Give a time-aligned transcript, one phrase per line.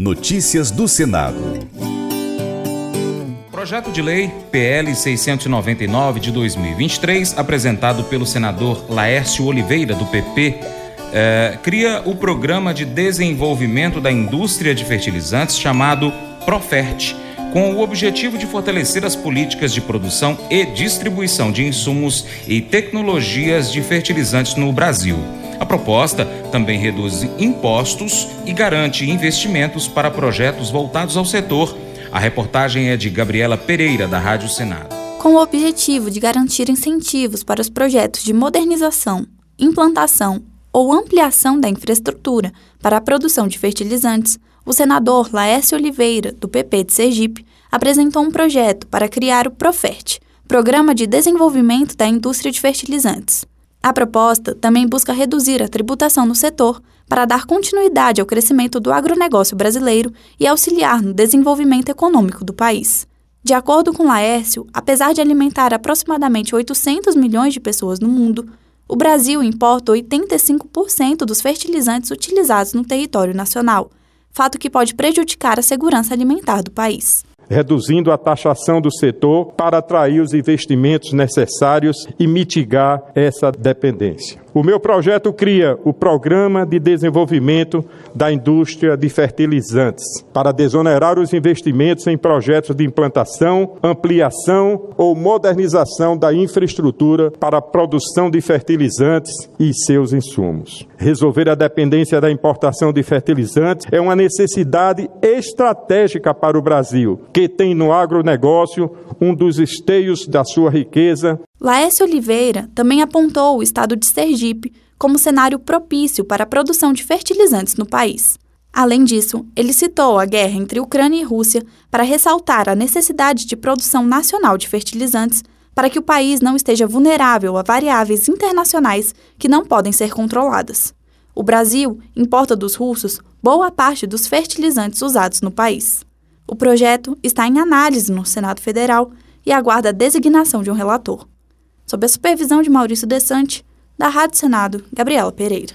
[0.00, 1.36] Notícias do Senado.
[3.50, 10.58] Projeto de Lei PL 699 de 2023, apresentado pelo senador Laércio Oliveira, do PP,
[11.12, 16.10] eh, cria o Programa de Desenvolvimento da Indústria de Fertilizantes chamado
[16.46, 17.14] Profert,
[17.52, 23.70] com o objetivo de fortalecer as políticas de produção e distribuição de insumos e tecnologias
[23.70, 25.18] de fertilizantes no Brasil.
[25.60, 31.76] A proposta também reduz impostos e garante investimentos para projetos voltados ao setor.
[32.10, 34.96] A reportagem é de Gabriela Pereira, da Rádio Senado.
[35.18, 39.26] Com o objetivo de garantir incentivos para os projetos de modernização,
[39.58, 42.50] implantação ou ampliação da infraestrutura
[42.80, 48.30] para a produção de fertilizantes, o senador Laércio Oliveira, do PP de Sergipe, apresentou um
[48.30, 53.44] projeto para criar o Profert, Programa de Desenvolvimento da Indústria de Fertilizantes.
[53.82, 58.92] A proposta também busca reduzir a tributação no setor para dar continuidade ao crescimento do
[58.92, 63.06] agronegócio brasileiro e auxiliar no desenvolvimento econômico do país.
[63.42, 68.46] De acordo com Laércio, apesar de alimentar aproximadamente 800 milhões de pessoas no mundo,
[68.86, 73.90] o Brasil importa 85% dos fertilizantes utilizados no território nacional,
[74.30, 79.78] fato que pode prejudicar a segurança alimentar do país reduzindo a taxação do setor para
[79.78, 84.40] atrair os investimentos necessários e mitigar essa dependência.
[84.52, 91.32] O meu projeto cria o Programa de Desenvolvimento da Indústria de Fertilizantes para desonerar os
[91.32, 99.32] investimentos em projetos de implantação, ampliação ou modernização da infraestrutura para a produção de fertilizantes
[99.58, 100.84] e seus insumos.
[100.96, 107.48] Resolver a dependência da importação de fertilizantes é uma necessidade estratégica para o Brasil, que
[107.48, 113.94] tem no agronegócio um dos esteios da sua riqueza Laércio Oliveira também apontou o estado
[113.94, 118.38] de Sergipe como cenário propício para a produção de fertilizantes no país.
[118.72, 123.56] Além disso, ele citou a guerra entre Ucrânia e Rússia para ressaltar a necessidade de
[123.56, 125.44] produção nacional de fertilizantes
[125.74, 130.94] para que o país não esteja vulnerável a variáveis internacionais que não podem ser controladas.
[131.34, 136.06] O Brasil importa dos russos boa parte dos fertilizantes usados no país.
[136.48, 139.10] O projeto está em análise no Senado Federal
[139.44, 141.28] e aguarda a designação de um relator
[141.90, 143.66] sob a supervisão de Maurício Desante,
[143.98, 145.74] da Rádio Senado, Gabriela Pereira.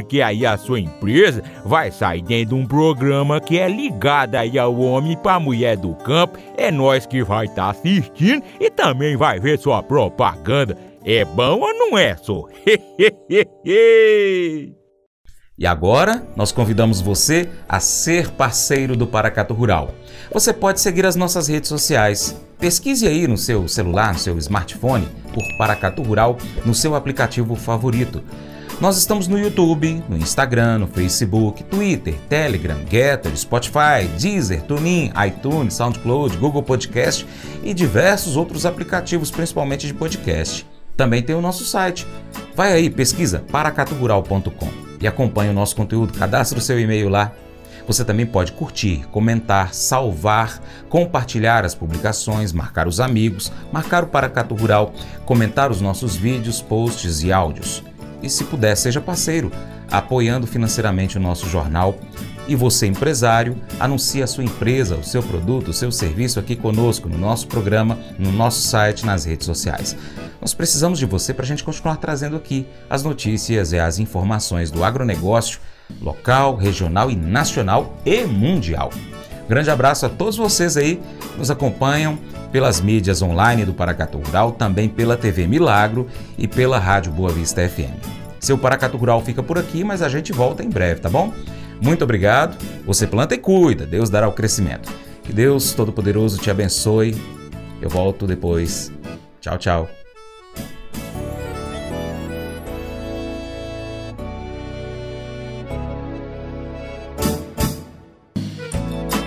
[0.01, 4.57] porque aí a sua empresa vai sair dentro de um programa que é ligado aí
[4.57, 6.39] ao homem para mulher do campo.
[6.57, 10.75] É nós que vai estar tá assistindo e também vai ver sua propaganda.
[11.05, 12.47] É bom ou não é, só?
[15.59, 19.93] E agora, nós convidamos você a ser parceiro do Paracato Rural.
[20.33, 22.35] Você pode seguir as nossas redes sociais.
[22.57, 26.35] Pesquise aí no seu celular, no seu smartphone, por Paracato Rural
[26.65, 28.23] no seu aplicativo favorito.
[28.81, 35.75] Nós estamos no YouTube, no Instagram, no Facebook, Twitter, Telegram, Getter, Spotify, Deezer, TuneIn, iTunes,
[35.75, 37.27] SoundCloud, Google Podcast
[37.63, 40.65] e diversos outros aplicativos, principalmente de podcast.
[40.97, 42.07] Também tem o nosso site.
[42.55, 44.69] Vai aí, pesquisa paracaturural.com
[44.99, 46.17] e acompanhe o nosso conteúdo.
[46.17, 47.33] Cadastre o seu e-mail lá.
[47.85, 50.59] Você também pode curtir, comentar, salvar,
[50.89, 54.91] compartilhar as publicações, marcar os amigos, marcar o Paracato Rural,
[55.23, 57.83] comentar os nossos vídeos, posts e áudios.
[58.21, 59.51] E se puder, seja parceiro,
[59.89, 61.97] apoiando financeiramente o nosso jornal.
[62.47, 67.07] E você, empresário, anuncie a sua empresa, o seu produto, o seu serviço aqui conosco,
[67.07, 69.95] no nosso programa, no nosso site, nas redes sociais.
[70.39, 74.71] Nós precisamos de você para a gente continuar trazendo aqui as notícias e as informações
[74.71, 75.59] do agronegócio
[76.01, 78.91] local, regional e nacional e mundial.
[79.47, 81.01] Grande abraço a todos vocês aí
[81.33, 82.17] que nos acompanham
[82.51, 86.07] pelas mídias online do Paracatu Rural, também pela TV Milagro
[86.37, 88.21] e pela Rádio Boa Vista FM.
[88.39, 91.33] Seu Paracatu Rural fica por aqui, mas a gente volta em breve, tá bom?
[91.81, 92.57] Muito obrigado.
[92.85, 94.91] Você planta e cuida, Deus dará o crescimento.
[95.23, 97.15] Que Deus Todo-Poderoso te abençoe.
[97.81, 98.91] Eu volto depois.
[99.39, 100.00] Tchau, tchau.